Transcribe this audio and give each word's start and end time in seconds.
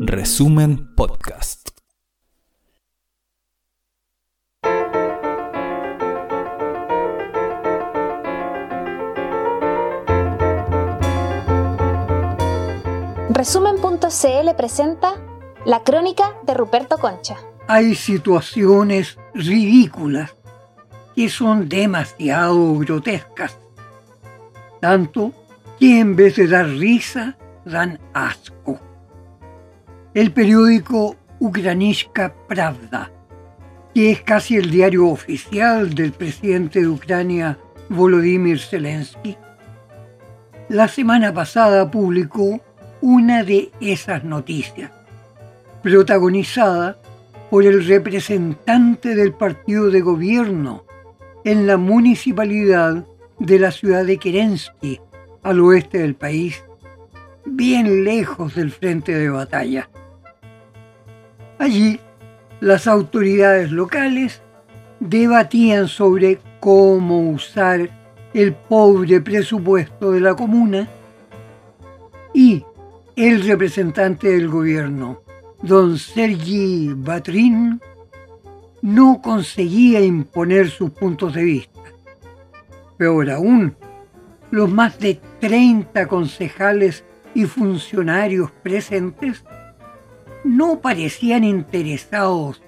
Resumen 0.00 0.94
Podcast. 0.96 1.68
Resumen.cl 13.30 14.54
presenta 14.56 15.14
la 15.64 15.84
crónica 15.84 16.34
de 16.42 16.54
Ruperto 16.54 16.98
Concha. 16.98 17.36
Hay 17.68 17.94
situaciones 17.94 19.16
ridículas 19.32 20.34
que 21.14 21.28
son 21.28 21.68
demasiado 21.68 22.74
grotescas, 22.78 23.56
tanto 24.80 25.32
que 25.78 26.00
en 26.00 26.16
vez 26.16 26.34
de 26.34 26.48
dar 26.48 26.66
risa, 26.66 27.36
dan 27.66 27.98
asco. 28.14 28.80
El 30.14 30.32
periódico 30.32 31.16
Ukrainska 31.40 32.32
Pravda, 32.48 33.10
que 33.92 34.12
es 34.12 34.22
casi 34.22 34.56
el 34.56 34.70
diario 34.70 35.08
oficial 35.08 35.94
del 35.94 36.12
presidente 36.12 36.80
de 36.80 36.88
Ucrania, 36.88 37.58
Volodymyr 37.90 38.58
Zelensky, 38.58 39.36
la 40.68 40.88
semana 40.88 41.34
pasada 41.34 41.90
publicó 41.90 42.60
una 43.00 43.42
de 43.42 43.70
esas 43.80 44.24
noticias, 44.24 44.90
protagonizada 45.82 46.98
por 47.50 47.64
el 47.64 47.86
representante 47.86 49.14
del 49.14 49.32
partido 49.32 49.90
de 49.90 50.00
gobierno 50.00 50.84
en 51.44 51.66
la 51.66 51.76
municipalidad 51.76 53.04
de 53.38 53.58
la 53.58 53.70
ciudad 53.70 54.04
de 54.04 54.18
Kerensky, 54.18 55.00
al 55.42 55.60
oeste 55.60 55.98
del 55.98 56.16
país, 56.16 56.64
bien 57.56 58.04
lejos 58.04 58.54
del 58.54 58.70
frente 58.70 59.14
de 59.14 59.30
batalla. 59.30 59.88
Allí, 61.58 61.98
las 62.60 62.86
autoridades 62.86 63.72
locales 63.72 64.42
debatían 65.00 65.88
sobre 65.88 66.38
cómo 66.60 67.30
usar 67.30 67.90
el 68.34 68.52
pobre 68.54 69.20
presupuesto 69.22 70.12
de 70.12 70.20
la 70.20 70.34
comuna 70.34 70.88
y 72.34 72.62
el 73.16 73.42
representante 73.46 74.28
del 74.28 74.48
gobierno, 74.48 75.22
don 75.62 75.96
Sergi 75.96 76.92
Batrin, 76.94 77.80
no 78.82 79.22
conseguía 79.22 80.02
imponer 80.02 80.68
sus 80.68 80.90
puntos 80.90 81.32
de 81.32 81.44
vista. 81.44 81.80
Peor 82.98 83.30
aún, 83.30 83.74
los 84.50 84.70
más 84.70 84.98
de 84.98 85.18
30 85.40 86.06
concejales 86.06 87.04
y 87.36 87.44
funcionarios 87.44 88.50
presentes 88.62 89.44
no 90.42 90.80
parecían 90.80 91.44
interesados 91.44 92.62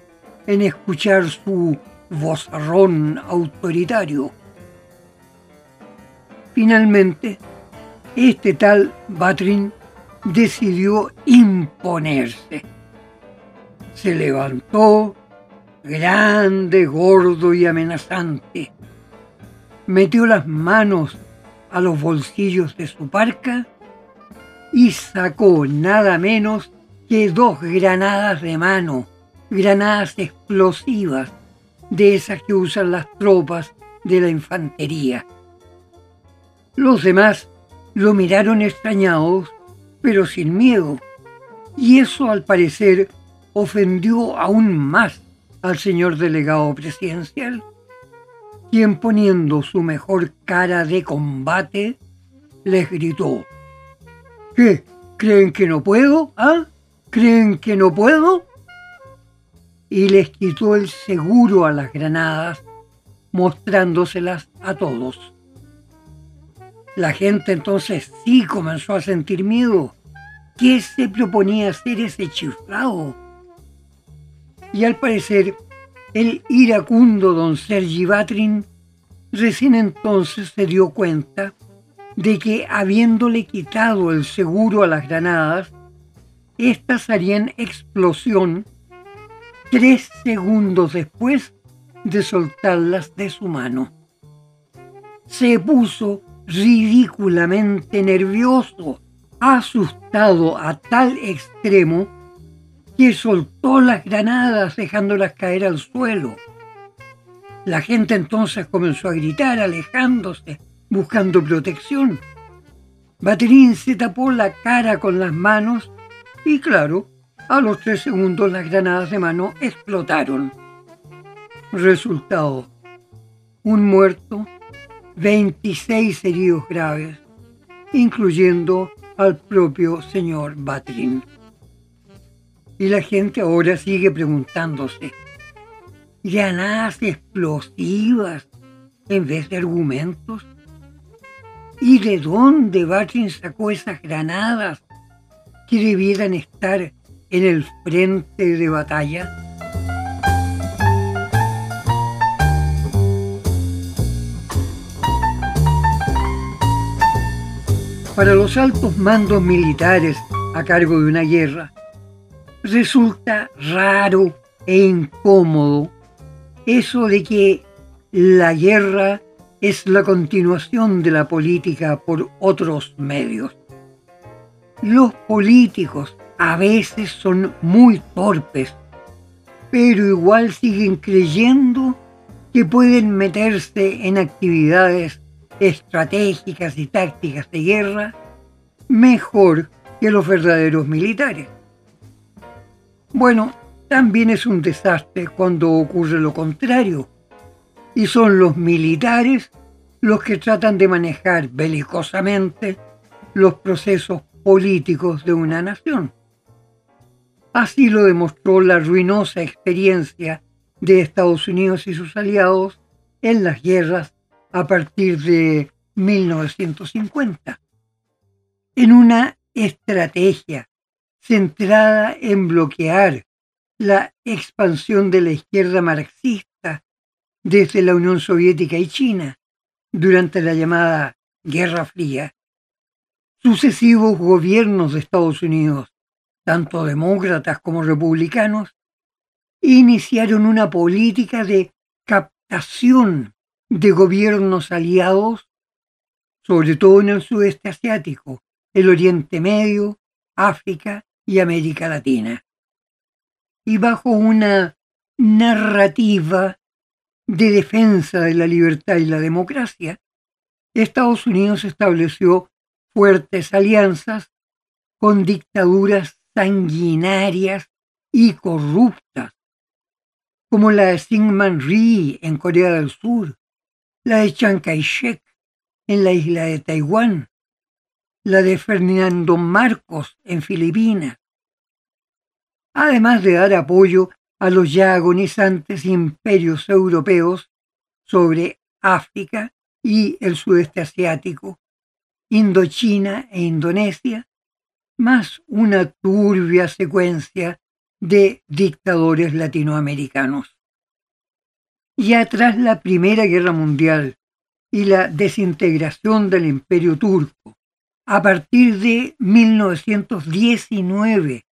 en 0.45 0.61
escuchar 0.61 1.27
su 1.27 1.75
vozarrón 2.11 3.17
autoritario. 3.17 4.31
Finalmente, 6.53 7.39
este 8.15 8.53
tal 8.53 8.93
Batrin 9.07 9.73
decidió 10.23 11.11
imponerse. 11.25 12.63
Se 13.95 14.13
levantó 14.13 15.15
grande, 15.83 16.85
gordo 16.85 17.55
y 17.55 17.65
amenazante. 17.65 18.71
Metió 19.87 20.27
las 20.27 20.45
manos 20.45 21.17
a 21.71 21.81
los 21.81 21.99
bolsillos 21.99 22.77
de 22.77 22.85
su 22.85 23.09
parca 23.09 23.65
y 24.71 24.91
sacó 24.91 25.65
nada 25.65 26.17
menos 26.17 26.71
que 27.07 27.29
dos 27.31 27.59
granadas 27.61 28.41
de 28.41 28.57
mano, 28.57 29.07
granadas 29.49 30.13
explosivas, 30.17 31.31
de 31.89 32.15
esas 32.15 32.43
que 32.43 32.53
usan 32.53 32.91
las 32.91 33.07
tropas 33.17 33.73
de 34.03 34.21
la 34.21 34.29
infantería. 34.29 35.25
Los 36.75 37.03
demás 37.03 37.49
lo 37.93 38.13
miraron 38.13 38.61
extrañados, 38.61 39.49
pero 40.01 40.25
sin 40.25 40.55
miedo, 40.55 40.99
y 41.75 41.99
eso 41.99 42.29
al 42.29 42.43
parecer 42.43 43.09
ofendió 43.53 44.37
aún 44.37 44.77
más 44.77 45.21
al 45.61 45.77
señor 45.77 46.17
delegado 46.17 46.73
presidencial, 46.75 47.63
quien 48.71 48.99
poniendo 48.99 49.63
su 49.63 49.81
mejor 49.81 50.31
cara 50.45 50.85
de 50.85 51.03
combate, 51.03 51.97
les 52.63 52.89
gritó, 52.89 53.45
¿Qué? 54.59 54.83
¿Creen 55.15 55.53
que 55.53 55.67
no 55.67 55.81
puedo? 55.81 56.33
¿Ah? 56.35 56.65
¿Creen 57.11 57.59
que 57.59 57.77
no 57.77 57.95
puedo? 57.95 58.45
Y 59.89 60.09
les 60.09 60.31
quitó 60.31 60.75
el 60.75 60.89
seguro 60.89 61.63
a 61.63 61.71
las 61.71 61.93
granadas, 61.93 62.61
mostrándoselas 63.31 64.49
a 64.59 64.73
todos. 64.73 65.31
La 66.97 67.13
gente 67.13 67.53
entonces 67.53 68.11
sí 68.25 68.45
comenzó 68.45 68.95
a 68.95 69.01
sentir 69.01 69.45
miedo. 69.45 69.95
¿Qué 70.57 70.81
se 70.81 71.07
proponía 71.07 71.69
hacer 71.69 72.01
ese 72.01 72.29
chiflado? 72.29 73.15
Y 74.73 74.83
al 74.83 74.97
parecer, 74.97 75.55
el 76.13 76.43
iracundo 76.49 77.31
don 77.31 77.55
Sergi 77.55 78.05
Batrin 78.05 78.65
recién 79.31 79.73
entonces 79.73 80.49
se 80.53 80.65
dio 80.65 80.89
cuenta 80.89 81.53
de 82.19 82.37
que 82.37 82.67
habiéndole 82.69 83.45
quitado 83.45 84.11
el 84.11 84.25
seguro 84.25 84.83
a 84.83 84.87
las 84.87 85.07
granadas, 85.07 85.71
éstas 86.57 87.09
harían 87.09 87.53
explosión 87.55 88.65
tres 89.71 90.09
segundos 90.25 90.91
después 90.91 91.53
de 92.03 92.21
soltarlas 92.21 93.15
de 93.15 93.29
su 93.29 93.47
mano. 93.47 93.93
Se 95.27 95.57
puso 95.61 96.21
ridículamente 96.45 98.03
nervioso, 98.03 99.01
asustado 99.39 100.57
a 100.57 100.77
tal 100.77 101.17
extremo 101.19 102.05
que 102.97 103.13
soltó 103.13 103.79
las 103.79 104.03
granadas 104.03 104.75
dejándolas 104.75 105.35
caer 105.35 105.63
al 105.63 105.77
suelo. 105.77 106.35
La 107.63 107.79
gente 107.79 108.15
entonces 108.15 108.67
comenzó 108.67 109.07
a 109.07 109.13
gritar, 109.13 109.59
alejándose, 109.59 110.59
buscando 110.89 111.43
protección. 111.43 112.19
Baterín 113.19 113.75
se 113.75 113.95
tapó 113.95 114.31
la 114.31 114.53
cara 114.53 114.99
con 114.99 115.19
las 115.19 115.33
manos 115.33 115.91
y 116.45 116.59
claro, 116.59 117.09
a 117.49 117.61
los 117.61 117.79
tres 117.79 118.01
segundos 118.01 118.51
las 118.51 118.69
granadas 118.69 119.11
de 119.11 119.19
mano 119.19 119.53
explotaron. 119.59 120.51
Resultado, 121.71 122.67
un 123.63 123.85
muerto, 123.85 124.45
26 125.15 126.23
heridos 126.25 126.63
graves, 126.69 127.17
incluyendo 127.91 128.91
al 129.17 129.37
propio 129.37 130.01
señor 130.01 130.53
Batrin. 130.55 131.23
Y 132.77 132.87
la 132.87 133.01
gente 133.01 133.41
ahora 133.41 133.75
sigue 133.75 134.09
preguntándose, 134.11 135.11
¿granadas 136.23 137.01
explosivas 137.01 138.47
en 139.09 139.27
vez 139.27 139.49
de 139.49 139.57
argumentos? 139.57 140.47
¿Y 141.81 141.99
de 141.99 142.19
dónde 142.19 142.83
Batrin 142.83 143.29
sacó 143.29 143.71
esas 143.71 144.01
granadas 144.01 144.81
que 145.67 145.77
debieran 145.77 146.33
estar 146.33 146.81
en 146.81 147.45
el 147.45 147.65
frente 147.85 148.57
de 148.57 148.69
batalla? 148.69 149.29
Para 158.13 158.35
los 158.35 158.57
altos 158.57 158.97
mandos 158.97 159.41
militares 159.41 160.17
a 160.53 160.63
cargo 160.65 160.99
de 160.99 161.07
una 161.07 161.21
guerra, 161.21 161.71
resulta 162.63 163.49
raro 163.57 164.37
e 164.67 164.79
incómodo 164.79 165.89
eso 166.65 167.07
de 167.07 167.23
que 167.23 167.63
la 168.11 168.53
guerra 168.53 169.21
es 169.61 169.87
la 169.87 170.03
continuación 170.03 171.03
de 171.03 171.11
la 171.11 171.27
política 171.27 171.99
por 171.99 172.29
otros 172.39 172.95
medios. 172.97 173.57
Los 174.81 175.13
políticos 175.27 176.15
a 176.37 176.55
veces 176.55 177.11
son 177.11 177.53
muy 177.61 178.01
torpes, 178.15 178.73
pero 179.71 180.07
igual 180.07 180.53
siguen 180.53 180.95
creyendo 180.95 181.97
que 182.53 182.63
pueden 182.63 183.11
meterse 183.11 184.07
en 184.07 184.17
actividades 184.17 185.21
estratégicas 185.59 186.77
y 186.77 186.87
tácticas 186.87 187.51
de 187.51 187.59
guerra 187.59 188.15
mejor 188.87 189.69
que 189.99 190.09
los 190.09 190.25
verdaderos 190.25 190.87
militares. 190.87 191.47
Bueno, 193.11 193.53
también 193.89 194.29
es 194.29 194.45
un 194.45 194.61
desastre 194.61 195.27
cuando 195.27 195.71
ocurre 195.71 196.19
lo 196.19 196.33
contrario, 196.33 197.09
y 197.95 198.07
son 198.07 198.39
los 198.39 198.57
militares 198.57 199.51
los 200.01 200.23
que 200.23 200.37
tratan 200.37 200.77
de 200.77 200.87
manejar 200.87 201.49
belicosamente 201.49 202.77
los 203.33 203.55
procesos 203.55 204.21
políticos 204.43 205.25
de 205.25 205.33
una 205.33 205.61
nación. 205.61 206.13
Así 207.53 207.89
lo 207.89 208.03
demostró 208.03 208.61
la 208.61 208.79
ruinosa 208.79 209.41
experiencia 209.41 210.43
de 210.79 211.01
Estados 211.01 211.47
Unidos 211.47 211.87
y 211.87 211.93
sus 211.93 212.15
aliados 212.15 212.79
en 213.21 213.43
las 213.43 213.61
guerras 213.61 214.13
a 214.51 214.65
partir 214.67 215.19
de 215.19 215.71
1950. 215.95 217.59
En 218.75 218.91
una 218.91 219.37
estrategia 219.53 220.69
centrada 221.19 222.15
en 222.19 222.47
bloquear 222.47 223.25
la 223.77 224.13
expansión 224.23 225.11
de 225.11 225.21
la 225.21 225.31
izquierda 225.31 225.81
marxista 225.81 226.48
desde 227.49 227.81
la 227.81 227.95
Unión 227.95 228.19
Soviética 228.19 228.77
y 228.77 228.87
China 228.87 229.39
durante 229.91 230.39
la 230.41 230.53
llamada 230.53 231.17
Guerra 231.43 231.83
Fría, 231.83 232.35
sucesivos 233.41 234.17
gobiernos 234.19 234.93
de 234.93 234.99
Estados 234.99 235.41
Unidos, 235.41 235.91
tanto 236.45 236.85
demócratas 236.85 237.59
como 237.59 237.81
republicanos, 237.81 238.75
iniciaron 239.61 240.45
una 240.45 240.69
política 240.69 241.43
de 241.43 241.73
captación 242.05 243.33
de 243.67 243.91
gobiernos 243.91 244.71
aliados, 244.71 245.49
sobre 246.43 246.75
todo 246.75 247.01
en 247.01 247.09
el 247.09 247.21
sudeste 247.23 247.69
asiático, 247.69 248.43
el 248.73 248.89
Oriente 248.89 249.41
Medio, 249.41 249.99
África 250.35 251.03
y 251.25 251.39
América 251.39 251.89
Latina. 251.89 252.45
Y 253.65 253.77
bajo 253.79 254.11
una 254.11 254.77
narrativa 255.17 256.58
de 257.29 257.51
defensa 257.51 258.21
de 258.21 258.33
la 258.33 258.47
libertad 258.47 258.95
y 258.95 259.05
la 259.05 259.19
democracia, 259.19 260.01
Estados 260.73 261.27
Unidos 261.27 261.63
estableció 261.63 262.49
fuertes 262.91 263.53
alianzas 263.53 264.31
con 264.97 265.25
dictaduras 265.25 266.19
sanguinarias 266.33 267.69
y 268.11 268.33
corruptas, 268.33 269.33
como 270.49 270.71
la 270.71 270.85
de 270.85 270.97
Syngman 270.97 271.59
Rhee 271.59 272.17
en 272.23 272.37
Corea 272.37 272.73
del 272.73 272.89
Sur, 272.89 273.37
la 274.03 274.21
de 274.21 274.33
Chiang 274.33 274.59
Kai-shek 274.59 275.21
en 275.85 276.03
la 276.03 276.11
isla 276.11 276.45
de 276.45 276.57
Taiwán, 276.57 277.29
la 278.23 278.41
de 278.41 278.57
Fernando 278.57 279.37
Marcos 279.37 280.17
en 280.23 280.41
Filipinas, 280.41 281.17
además 282.73 283.21
de 283.21 283.33
dar 283.33 283.53
apoyo 283.53 284.09
a 284.39 284.49
los 284.49 284.73
ya 284.73 284.95
agonizantes 284.95 285.85
imperios 285.85 286.67
europeos 286.69 287.51
sobre 288.05 288.59
África 288.81 289.53
y 289.83 290.17
el 290.21 290.35
sudeste 290.35 290.81
asiático, 290.81 291.59
Indochina 292.29 293.27
e 293.31 293.41
Indonesia, 293.41 294.27
más 294.97 295.41
una 295.47 295.91
turbia 295.91 296.67
secuencia 296.67 297.59
de 297.99 298.43
dictadores 298.47 299.33
latinoamericanos. 299.33 300.55
Ya 301.97 302.23
tras 302.25 302.55
la 302.57 302.81
Primera 302.81 303.25
Guerra 303.25 303.51
Mundial 303.51 304.17
y 304.71 304.85
la 304.85 305.07
desintegración 305.07 306.29
del 306.29 306.45
imperio 306.45 306.95
turco, 306.97 307.57
a 308.05 308.21
partir 308.21 308.77
de 308.79 309.15
1919, 309.19 311.45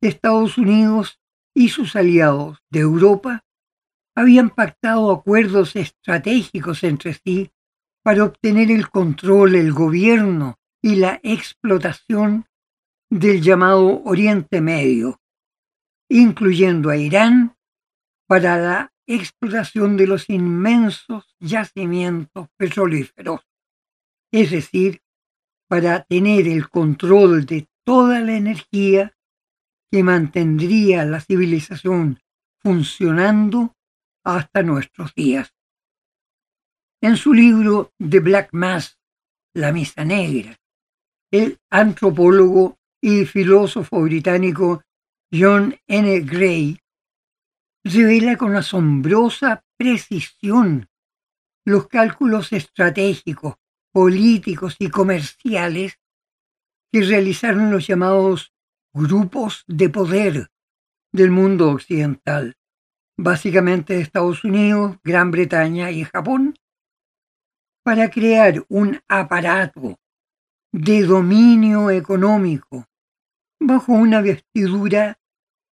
Estados 0.00 0.58
Unidos 0.58 1.21
y 1.54 1.68
sus 1.68 1.96
aliados 1.96 2.58
de 2.70 2.80
Europa 2.80 3.44
habían 4.14 4.50
pactado 4.50 5.10
acuerdos 5.10 5.76
estratégicos 5.76 6.84
entre 6.84 7.14
sí 7.14 7.50
para 8.02 8.24
obtener 8.24 8.70
el 8.70 8.90
control, 8.90 9.54
el 9.54 9.72
gobierno 9.72 10.58
y 10.82 10.96
la 10.96 11.20
explotación 11.22 12.46
del 13.10 13.42
llamado 13.42 14.02
Oriente 14.04 14.60
Medio, 14.60 15.20
incluyendo 16.08 16.90
a 16.90 16.96
Irán 16.96 17.56
para 18.26 18.56
la 18.56 18.92
explotación 19.06 19.96
de 19.96 20.06
los 20.06 20.28
inmensos 20.30 21.36
yacimientos 21.38 22.48
petrolíferos, 22.56 23.40
es 24.32 24.50
decir, 24.50 25.02
para 25.68 26.04
tener 26.04 26.48
el 26.48 26.68
control 26.68 27.46
de 27.46 27.68
toda 27.84 28.20
la 28.20 28.36
energía 28.36 29.14
que 29.92 30.02
mantendría 30.02 31.04
la 31.04 31.20
civilización 31.20 32.18
funcionando 32.62 33.76
hasta 34.24 34.62
nuestros 34.62 35.14
días. 35.14 35.52
En 37.02 37.18
su 37.18 37.34
libro 37.34 37.92
The 37.98 38.20
Black 38.20 38.48
Mass, 38.52 38.98
La 39.54 39.70
Misa 39.70 40.02
Negra, 40.06 40.58
el 41.30 41.58
antropólogo 41.68 42.78
y 43.02 43.26
filósofo 43.26 44.00
británico 44.00 44.82
John 45.30 45.76
N. 45.86 46.20
Gray 46.20 46.78
revela 47.84 48.38
con 48.38 48.56
asombrosa 48.56 49.62
precisión 49.76 50.88
los 51.66 51.88
cálculos 51.88 52.52
estratégicos, 52.52 53.56
políticos 53.92 54.76
y 54.78 54.88
comerciales 54.88 55.98
que 56.90 57.02
realizaron 57.02 57.70
los 57.70 57.86
llamados 57.86 58.51
grupos 58.92 59.64
de 59.66 59.88
poder 59.88 60.48
del 61.12 61.30
mundo 61.30 61.70
occidental, 61.70 62.56
básicamente 63.18 64.00
Estados 64.00 64.44
Unidos, 64.44 64.98
Gran 65.04 65.30
Bretaña 65.30 65.90
y 65.90 66.04
Japón, 66.04 66.54
para 67.84 68.10
crear 68.10 68.64
un 68.68 69.00
aparato 69.08 69.98
de 70.72 71.02
dominio 71.02 71.90
económico 71.90 72.86
bajo 73.60 73.92
una 73.92 74.20
vestidura 74.20 75.18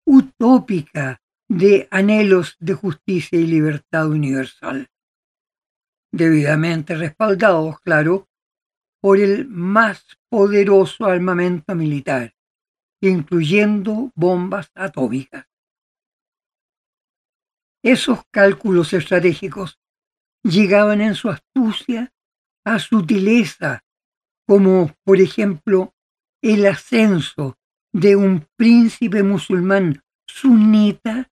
utópica 0.05 1.21
de 1.47 1.87
anhelos 1.91 2.55
de 2.59 2.73
justicia 2.73 3.39
y 3.39 3.47
libertad 3.47 4.09
universal, 4.09 4.87
debidamente 6.11 6.95
respaldados, 6.95 7.79
claro, 7.81 8.27
por 9.01 9.19
el 9.19 9.47
más 9.47 10.05
poderoso 10.29 11.05
armamento 11.05 11.73
militar, 11.75 12.33
incluyendo 13.01 14.11
bombas 14.15 14.71
atómicas. 14.75 15.45
Esos 17.83 18.19
cálculos 18.31 18.93
estratégicos 18.93 19.79
llegaban 20.43 21.01
en 21.01 21.15
su 21.15 21.29
astucia 21.29 22.13
a 22.65 22.79
sutileza, 22.79 23.83
como 24.45 24.93
por 25.03 25.21
ejemplo 25.21 25.93
el 26.41 26.65
ascenso 26.65 27.57
de 27.93 28.15
un 28.15 28.47
príncipe 28.57 29.23
musulmán 29.23 30.03
sunita 30.27 31.31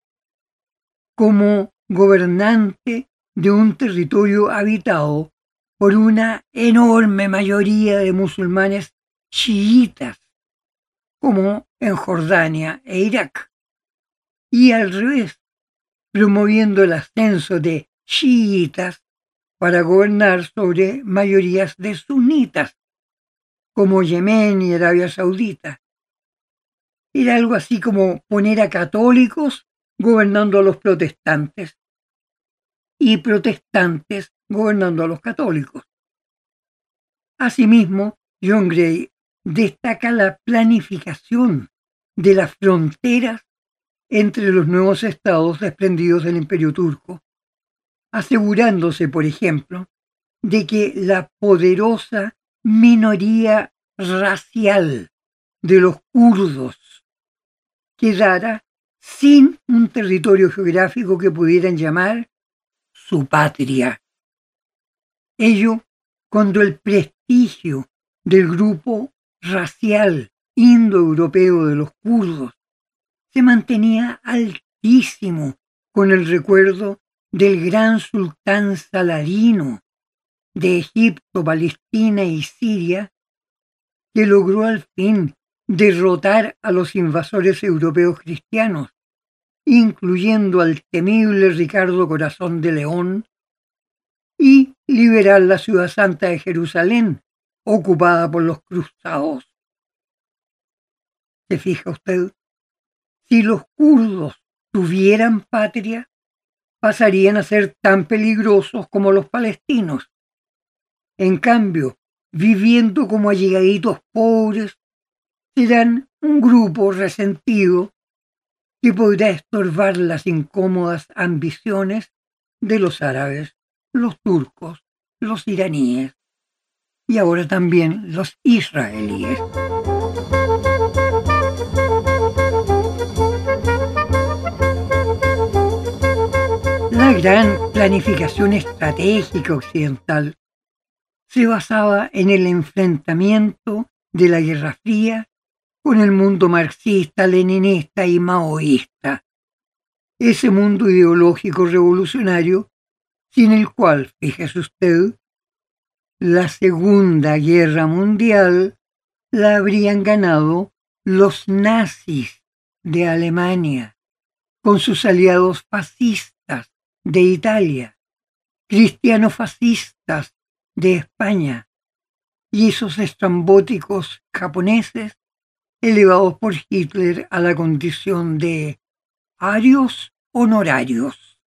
como 1.16 1.74
gobernante 1.90 3.10
de 3.36 3.52
un 3.52 3.76
territorio 3.76 4.50
habitado 4.50 5.32
por 5.78 5.96
una 5.96 6.46
enorme 6.54 7.28
mayoría 7.28 8.00
de 8.00 8.12
musulmanes 8.12 8.96
chiitas 9.32 10.27
como 11.20 11.68
en 11.80 11.96
Jordania 11.96 12.82
e 12.86 13.00
Irak, 13.00 13.52
y 14.52 14.72
al 14.72 14.92
revés, 14.92 15.40
promoviendo 16.12 16.84
el 16.84 16.94
ascenso 16.94 17.60
de 17.60 17.90
chiitas 18.06 19.04
para 19.60 19.82
gobernar 19.82 20.46
sobre 20.46 21.04
mayorías 21.04 21.76
de 21.78 21.96
sunitas, 21.96 22.78
como 23.74 24.02
Yemen 24.04 24.62
y 24.62 24.74
Arabia 24.74 25.10
Saudita. 25.10 25.82
Era 27.14 27.36
algo 27.36 27.56
así 27.56 27.80
como 27.80 28.22
poner 28.28 28.62
a 28.62 28.70
católicos 28.70 29.68
gobernando 30.00 30.60
a 30.60 30.64
los 30.64 30.78
protestantes 30.78 31.78
y 33.00 33.18
protestantes 33.18 34.32
gobernando 34.50 35.04
a 35.04 35.08
los 35.08 35.20
católicos. 35.20 35.84
Asimismo, 37.40 38.18
John 38.42 38.68
Gray 38.68 39.12
destaca 39.48 40.12
la 40.12 40.38
planificación 40.44 41.70
de 42.18 42.36
las 42.36 42.54
fronteras 42.56 43.42
entre 44.10 44.52
los 44.52 44.68
nuevos 44.68 45.04
estados 45.04 45.62
desprendidos 45.62 46.26
del 46.26 46.36
imperio 46.36 46.74
turco, 46.74 47.24
asegurándose, 48.12 49.08
por 49.08 49.24
ejemplo, 49.24 49.88
de 50.42 50.68
que 50.68 50.92
la 50.96 51.32
poderosa 51.40 52.36
minoría 52.64 53.74
racial 53.98 55.12
de 55.62 55.80
los 55.80 55.98
kurdos 56.12 57.06
quedara 57.98 58.66
sin 59.00 59.60
un 59.70 59.88
territorio 59.88 60.52
geográfico 60.52 61.18
que 61.18 61.32
pudieran 61.32 61.78
llamar 61.78 62.30
su 62.92 63.26
patria. 63.26 64.02
Ello 65.38 65.84
cuando 66.30 66.62
el 66.62 66.80
prestigio 66.80 67.88
del 68.26 68.50
grupo 68.50 69.14
racial 69.42 70.32
indoeuropeo 70.56 71.66
de 71.66 71.76
los 71.76 71.92
kurdos 72.04 72.54
se 73.34 73.42
mantenía 73.42 74.20
altísimo 74.24 75.56
con 75.92 76.12
el 76.12 76.26
recuerdo 76.26 77.00
del 77.32 77.64
gran 77.66 78.00
sultán 78.00 78.78
Saladino 78.78 79.82
de 80.56 80.80
Egipto, 80.80 81.44
Palestina 81.44 82.24
y 82.24 82.42
Siria, 82.42 83.14
que 84.14 84.26
logró 84.26 84.64
al 84.64 84.86
fin 84.96 85.36
derrotar 85.68 86.58
a 86.64 86.72
los 86.72 86.96
invasores 86.96 87.64
europeos 87.64 88.20
cristianos, 88.20 88.90
incluyendo 89.66 90.62
al 90.62 90.82
temible 90.90 91.50
Ricardo 91.50 92.08
Corazón 92.08 92.62
de 92.62 92.72
León, 92.72 93.26
y 94.40 94.76
liberar 94.88 95.42
la 95.42 95.58
ciudad 95.58 95.88
santa 95.88 96.30
de 96.30 96.40
Jerusalén, 96.40 97.22
ocupada 97.68 98.32
por 98.32 98.44
los 98.44 98.62
cruzados. 98.64 99.54
¿Se 101.50 101.58
fija 101.60 101.92
usted? 101.92 102.32
Si 103.26 103.44
los 103.44 103.64
kurdos 103.76 104.42
tuvieran 104.72 105.42
patria, 105.42 106.10
pasarían 106.80 107.36
a 107.36 107.44
ser 107.44 107.76
tan 107.82 108.06
peligrosos 108.06 108.88
como 108.90 109.12
los 109.12 109.30
palestinos. 109.30 110.10
En 111.18 111.38
cambio, 111.40 112.00
viviendo 112.32 113.08
como 113.08 113.30
allegaditos 113.30 114.00
pobres, 114.14 114.80
serán 115.54 116.10
un 116.22 116.40
grupo 116.40 116.94
resentido 116.94 117.94
que 118.82 118.94
podrá 118.94 119.30
estorbar 119.30 119.98
las 119.98 120.26
incómodas 120.26 121.08
ambiciones 121.16 122.14
de 122.62 122.80
los 122.80 123.02
árabes, 123.02 123.58
los 123.94 124.22
turcos, 124.22 124.86
los 125.20 125.48
iraníes 125.48 126.17
y 127.08 127.18
ahora 127.18 127.48
también 127.48 128.14
los 128.14 128.38
israelíes. 128.44 129.40
La 136.92 137.14
gran 137.14 137.58
planificación 137.74 138.54
estratégica 138.54 139.56
occidental 139.56 140.36
se 141.30 141.48
basaba 141.48 142.10
en 142.12 142.30
el 142.30 142.46
enfrentamiento 142.46 143.90
de 144.12 144.30
la 144.30 144.42
Guerra 144.42 144.78
Fría 144.84 145.30
con 145.82 146.02
el 146.02 146.12
mundo 146.12 146.50
marxista, 146.50 147.28
leninista 147.28 148.06
y 148.06 148.20
maoísta. 148.20 149.24
Ese 150.20 150.50
mundo 150.50 150.90
ideológico 150.90 151.66
revolucionario 151.66 152.70
sin 153.32 153.54
el 153.54 153.72
cual, 153.74 154.12
fíjese 154.20 154.60
usted, 154.60 155.16
la 156.20 156.50
Segunda 156.50 157.38
Guerra 157.38 157.86
Mundial 157.86 158.80
la 159.32 159.58
habrían 159.58 160.02
ganado 160.02 160.74
los 161.06 161.48
nazis 161.48 162.44
de 162.84 163.08
Alemania, 163.08 163.98
con 164.64 164.80
sus 164.80 165.06
aliados 165.06 165.64
fascistas 165.70 166.74
de 167.04 167.22
Italia, 167.22 168.00
cristiano 168.68 169.30
fascistas 169.30 170.34
de 170.76 170.96
España 170.96 171.70
y 172.52 172.70
esos 172.70 172.98
estrambóticos 172.98 174.24
japoneses 174.34 175.20
elevados 175.82 176.40
por 176.40 176.56
Hitler 176.68 177.28
a 177.30 177.40
la 177.40 177.56
condición 177.56 178.40
de 178.40 178.80
arios 179.38 180.14
honorarios. 180.32 181.40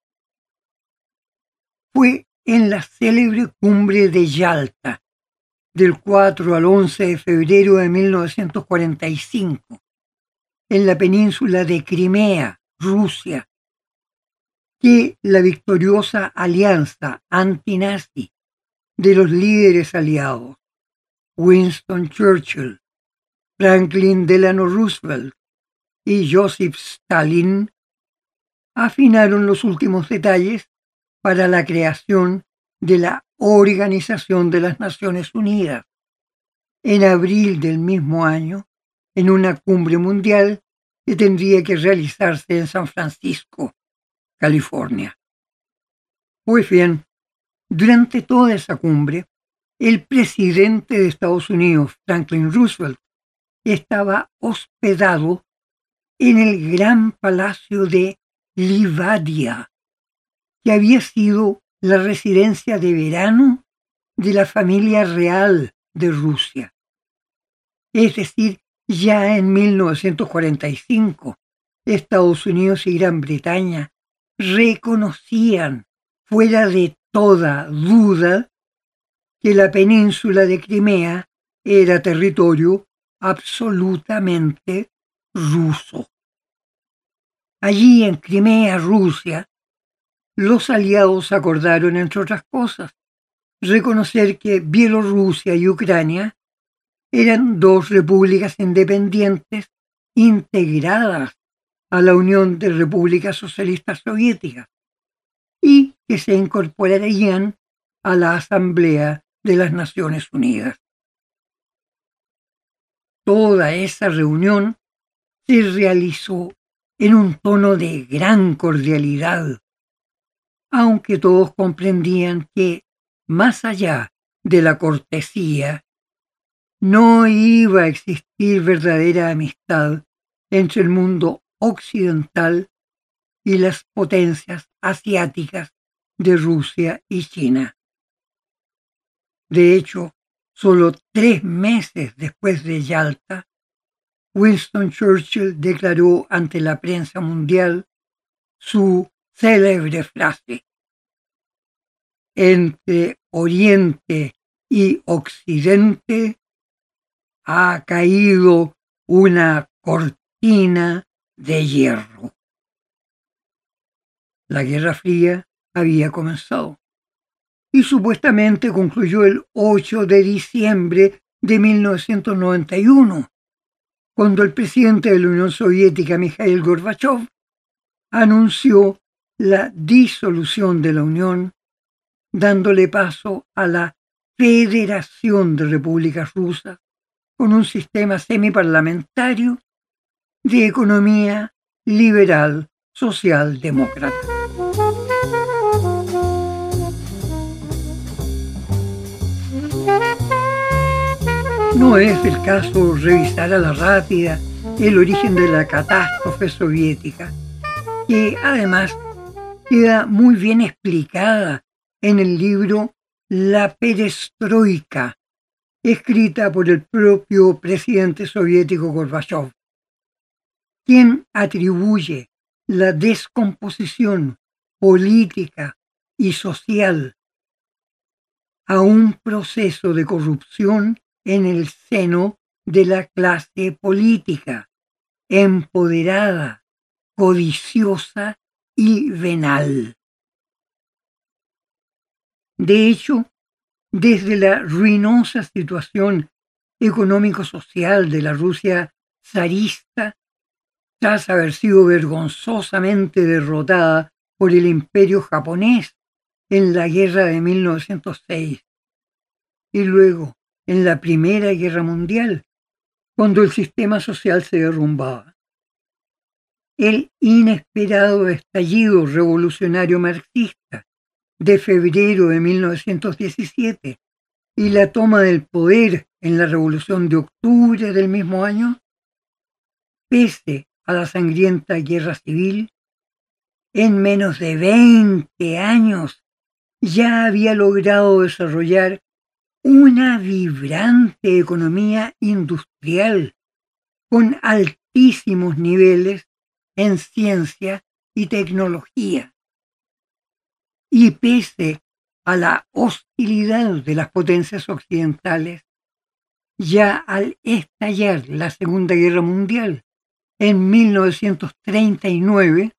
Fue 1.93 2.29
en 2.51 2.69
la 2.69 2.83
célebre 2.83 3.47
cumbre 3.61 4.09
de 4.09 4.27
Yalta 4.27 5.01
del 5.73 6.01
4 6.01 6.57
al 6.57 6.65
11 6.65 7.07
de 7.07 7.17
febrero 7.17 7.77
de 7.77 7.89
1945 7.89 9.81
en 10.69 10.85
la 10.85 10.99
península 10.99 11.65
de 11.65 11.85
Crimea, 11.85 12.61
Rusia, 12.81 13.49
que 14.81 15.17
la 15.23 15.43
victoriosa 15.43 16.27
alianza 16.27 17.23
antinazi 17.31 18.33
de 18.97 19.15
los 19.15 19.31
líderes 19.31 19.95
aliados, 19.95 20.57
Winston 21.37 22.09
Churchill, 22.09 22.81
Franklin 23.61 24.27
Delano 24.27 24.67
Roosevelt 24.67 25.35
y 26.05 26.29
Joseph 26.33 26.75
Stalin, 26.75 27.71
afinaron 28.75 29.47
los 29.47 29.63
últimos 29.63 30.09
detalles 30.09 30.69
para 31.23 31.49
la 31.49 31.65
creación 31.65 32.45
de 32.81 32.99
la 32.99 33.25
Organización 33.37 34.51
de 34.51 34.61
las 34.61 34.81
Naciones 34.81 35.35
Unidas. 35.35 35.85
En 36.83 37.05
abril 37.05 37.61
del 37.61 37.79
mismo 37.79 38.25
año, 38.25 38.67
en 39.15 39.31
una 39.31 39.57
cumbre 39.57 39.99
mundial 39.99 40.63
que 41.07 41.17
tendría 41.17 41.63
que 41.63 41.77
realizarse 41.77 42.59
en 42.59 42.67
San 42.67 42.87
Francisco, 42.87 43.75
California. 44.39 45.19
Pues 46.45 46.69
bien, 46.71 47.05
durante 47.69 48.23
toda 48.23 48.55
esa 48.55 48.77
cumbre, 48.77 49.27
el 49.79 50.05
presidente 50.07 50.99
de 50.99 51.09
Estados 51.09 51.51
Unidos, 51.51 51.97
Franklin 52.05 52.53
Roosevelt, 52.53 52.99
estaba 53.65 54.31
hospedado 54.39 55.45
en 56.19 56.39
el 56.39 56.73
gran 56.73 57.13
palacio 57.13 57.87
de 57.87 58.19
Livadia, 58.57 59.70
que 60.65 60.73
había 60.73 61.01
sido 61.01 61.61
la 61.81 61.99
residencia 61.99 62.79
de 62.79 62.93
verano 62.93 63.65
de 64.17 64.35
la 64.35 64.47
familia 64.47 65.05
real 65.05 65.73
de 65.95 66.11
Rusia. 66.11 66.75
Es 67.93 68.17
decir, 68.17 68.61
ya 68.87 69.37
en 69.37 69.53
1945, 69.53 71.37
Estados 71.87 72.47
Unidos 72.47 72.87
y 72.87 72.99
Gran 72.99 73.21
Bretaña 73.21 73.91
reconocían 74.39 75.87
fuera 76.25 76.67
de 76.67 76.97
toda 77.13 77.67
duda 77.67 78.49
que 79.41 79.55
la 79.55 79.71
península 79.71 80.45
de 80.45 80.61
Crimea 80.61 81.29
era 81.65 82.03
territorio 82.03 82.87
absolutamente 83.21 84.91
ruso. 85.35 86.09
Allí 87.61 88.05
en 88.05 88.17
Crimea, 88.17 88.79
Rusia, 88.79 89.50
los 90.41 90.71
aliados 90.71 91.33
acordaron, 91.33 91.99
entre 91.99 92.23
otras 92.23 92.45
cosas, 92.51 92.93
reconocer 93.61 94.39
que 94.39 94.61
Bielorrusia 94.61 95.55
y 95.55 95.69
Ucrania 95.69 96.35
eran 97.13 97.61
dos 97.61 97.91
repúblicas 97.91 98.55
independientes 98.59 99.67
integradas 100.17 101.37
a 101.91 102.01
la 102.01 102.15
Unión 102.15 102.59
de 102.59 102.71
Repúblicas 102.71 103.37
Socialistas 103.37 104.01
Soviéticas 104.03 104.67
y 105.63 105.95
que 106.09 106.17
se 106.17 106.35
incorporarían 106.35 107.57
a 108.03 108.17
la 108.17 108.35
Asamblea 108.35 109.23
de 109.45 109.57
las 109.57 109.73
Naciones 109.73 110.33
Unidas. 110.33 110.79
Toda 113.27 113.75
esa 113.75 114.09
reunión 114.09 114.77
se 115.47 115.71
realizó 115.71 116.51
en 116.99 117.15
un 117.15 117.35
tono 117.35 117.77
de 117.77 118.05
gran 118.05 118.55
cordialidad, 118.55 119.60
aunque 120.71 121.19
todos 121.19 121.55
comprendían 121.55 122.49
que, 122.55 122.85
más 123.27 123.65
allá 123.65 124.13
de 124.43 124.63
la 124.63 124.79
cortesía, 124.79 125.85
no 126.81 127.27
iba 127.27 127.83
a 127.83 127.89
existir 127.89 128.63
verdadera 128.63 129.31
amistad 129.31 130.05
entre 130.51 130.83
el 130.83 130.89
mundo 130.89 131.43
occidental 131.61 132.71
y 133.45 133.59
las 133.59 133.85
potencias 133.93 134.71
asiáticas 134.81 135.75
de 136.19 136.37
Rusia 136.37 137.03
y 137.09 137.25
China. 137.25 137.77
De 139.49 139.75
hecho, 139.75 140.15
solo 140.55 140.93
tres 141.13 141.43
meses 141.43 142.15
después 142.17 142.65
de 142.65 142.83
Yalta, 142.83 143.49
Winston 144.35 144.91
Churchill 144.91 145.61
declaró 145.61 146.27
ante 146.31 146.61
la 146.61 146.81
prensa 146.81 147.21
mundial 147.21 147.89
su 148.59 149.11
célebre 149.41 150.03
frase. 150.05 150.67
Entre 152.37 153.19
Oriente 153.33 154.35
y 154.71 155.03
Occidente 155.07 156.39
ha 157.47 157.83
caído 157.87 158.77
una 159.09 159.71
cortina 159.81 161.05
de 161.39 161.67
hierro. 161.67 162.35
La 164.49 164.63
Guerra 164.63 164.95
Fría 164.95 165.49
había 165.75 166.11
comenzado 166.11 166.79
y 167.73 167.83
supuestamente 167.83 168.71
concluyó 168.71 169.25
el 169.25 169.45
8 169.55 170.05
de 170.05 170.23
diciembre 170.23 171.23
de 171.41 171.59
1991, 171.59 173.31
cuando 174.15 174.43
el 174.43 174.53
presidente 174.53 175.11
de 175.11 175.19
la 175.19 175.29
Unión 175.29 175.51
Soviética, 175.51 176.19
Mikhail 176.19 176.61
Gorbachev, 176.61 177.27
anunció 178.11 179.00
la 179.41 179.73
disolución 179.75 180.83
de 180.83 180.93
la 180.93 181.03
Unión, 181.03 181.53
dándole 182.31 182.89
paso 182.89 183.47
a 183.55 183.67
la 183.67 183.97
Federación 184.37 185.57
de 185.57 185.65
Repúblicas 185.65 186.35
Rusas 186.35 186.77
con 187.39 187.55
un 187.55 187.65
sistema 187.65 188.19
semiparlamentario 188.19 189.59
de 190.45 190.67
economía 190.67 191.55
liberal 191.87 192.69
socialdemócrata. 192.93 194.15
No 201.77 201.97
es 201.97 202.23
el 202.27 202.43
caso 202.43 202.95
revisar 202.95 203.55
a 203.55 203.59
la 203.59 203.73
rápida 203.73 204.39
el 204.79 204.99
origen 204.99 205.35
de 205.35 205.49
la 205.49 205.67
catástrofe 205.67 206.51
soviética, 206.51 207.33
que 208.07 208.37
además 208.45 208.95
queda 209.71 210.05
muy 210.05 210.35
bien 210.35 210.63
explicada 210.63 211.65
en 212.03 212.19
el 212.19 212.39
libro 212.39 212.93
La 213.29 213.77
Perestroika, 213.77 215.17
escrita 215.85 216.51
por 216.51 216.69
el 216.69 216.83
propio 216.83 217.61
presidente 217.61 218.27
soviético 218.27 218.91
Gorbachev, 218.91 219.53
quien 220.85 221.25
atribuye 221.33 222.31
la 222.67 222.93
descomposición 222.93 224.39
política 224.81 225.79
y 226.19 226.33
social 226.33 227.15
a 228.67 228.81
un 228.81 229.21
proceso 229.23 229.95
de 229.95 230.05
corrupción 230.05 230.99
en 231.25 231.47
el 231.47 231.69
seno 231.69 232.41
de 232.67 232.87
la 232.87 233.07
clase 233.07 233.79
política, 233.81 234.69
empoderada, 235.29 236.65
codiciosa 237.17 238.40
y 238.81 239.11
venal. 239.11 239.95
De 242.57 242.89
hecho, 242.89 243.31
desde 243.93 244.39
la 244.39 244.61
ruinosa 244.61 245.43
situación 245.43 246.31
económico-social 246.81 248.09
de 248.09 248.23
la 248.23 248.33
Rusia 248.33 248.95
zarista, 249.23 250.17
tras 250.99 251.29
haber 251.29 251.53
sido 251.53 251.85
vergonzosamente 251.85 253.27
derrotada 253.27 254.15
por 254.39 254.53
el 254.53 254.65
imperio 254.65 255.21
japonés 255.21 255.95
en 256.49 256.73
la 256.73 256.89
guerra 256.89 257.27
de 257.27 257.43
1906 257.43 258.65
y 259.75 259.85
luego 259.85 260.39
en 260.67 260.87
la 260.87 261.03
Primera 261.03 261.53
Guerra 261.53 261.83
Mundial, 261.83 262.47
cuando 263.15 263.43
el 263.43 263.53
sistema 263.53 264.01
social 264.01 264.43
se 264.43 264.57
derrumbaba. 264.57 265.30
El 266.81 267.13
inesperado 267.21 268.27
estallido 268.29 269.05
revolucionario 269.05 270.01
marxista 270.01 270.87
de 271.39 271.59
febrero 271.59 272.29
de 272.29 272.41
1917 272.41 273.99
y 274.57 274.69
la 274.71 274.91
toma 274.91 275.21
del 275.21 275.45
poder 275.45 276.07
en 276.23 276.39
la 276.39 276.47
Revolución 276.47 277.11
de 277.11 277.17
Octubre 277.17 277.93
del 277.93 278.09
mismo 278.09 278.47
año, 278.47 278.79
pese 280.09 280.69
a 280.87 280.95
la 280.95 281.05
sangrienta 281.05 281.75
guerra 281.75 282.15
civil, 282.15 282.71
en 283.75 284.01
menos 284.01 284.39
de 284.39 284.57
20 284.57 285.59
años 285.59 286.25
ya 286.81 287.27
había 287.27 287.55
logrado 287.55 288.23
desarrollar 288.23 289.01
una 289.63 290.17
vibrante 290.17 291.41
economía 291.41 292.15
industrial 292.21 293.35
con 294.09 294.39
altísimos 294.41 295.59
niveles 295.59 296.25
en 296.81 296.99
ciencia 296.99 297.85
y 298.15 298.27
tecnología. 298.29 299.35
Y 300.91 301.11
pese 301.13 301.81
a 302.25 302.37
la 302.37 302.67
hostilidad 302.73 303.83
de 303.83 303.95
las 303.95 304.11
potencias 304.11 304.71
occidentales, 304.71 305.63
ya 306.59 306.97
al 306.97 307.39
estallar 307.43 308.29
la 308.29 308.51
Segunda 308.51 308.95
Guerra 308.95 309.21
Mundial 309.21 309.85
en 310.39 310.71
1939, 310.71 312.73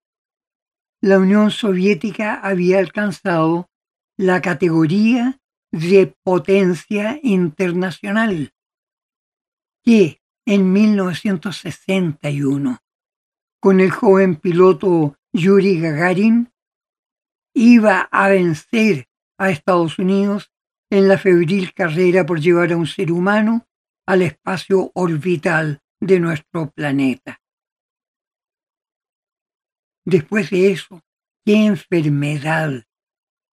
la 1.01 1.19
Unión 1.19 1.51
Soviética 1.51 2.39
había 2.41 2.79
alcanzado 2.79 3.69
la 4.17 4.41
categoría 4.41 5.39
de 5.71 6.15
potencia 6.23 7.19
internacional, 7.21 8.51
que 9.83 10.23
en 10.45 10.73
1961, 10.73 12.81
con 13.61 13.79
el 13.79 13.91
joven 13.91 14.37
piloto 14.37 15.15
Yuri 15.31 15.79
Gagarin, 15.79 16.51
iba 17.53 18.01
a 18.11 18.27
vencer 18.29 19.07
a 19.37 19.51
Estados 19.51 19.99
Unidos 19.99 20.51
en 20.89 21.07
la 21.07 21.17
febril 21.17 21.71
carrera 21.73 22.25
por 22.25 22.41
llevar 22.41 22.71
a 22.71 22.77
un 22.77 22.87
ser 22.87 23.11
humano 23.11 23.67
al 24.07 24.23
espacio 24.23 24.91
orbital 24.95 25.79
de 26.01 26.19
nuestro 26.19 26.71
planeta. 26.71 27.39
Después 30.05 30.49
de 30.49 30.71
eso, 30.71 30.99
qué 31.45 31.65
enfermedad, 31.65 32.83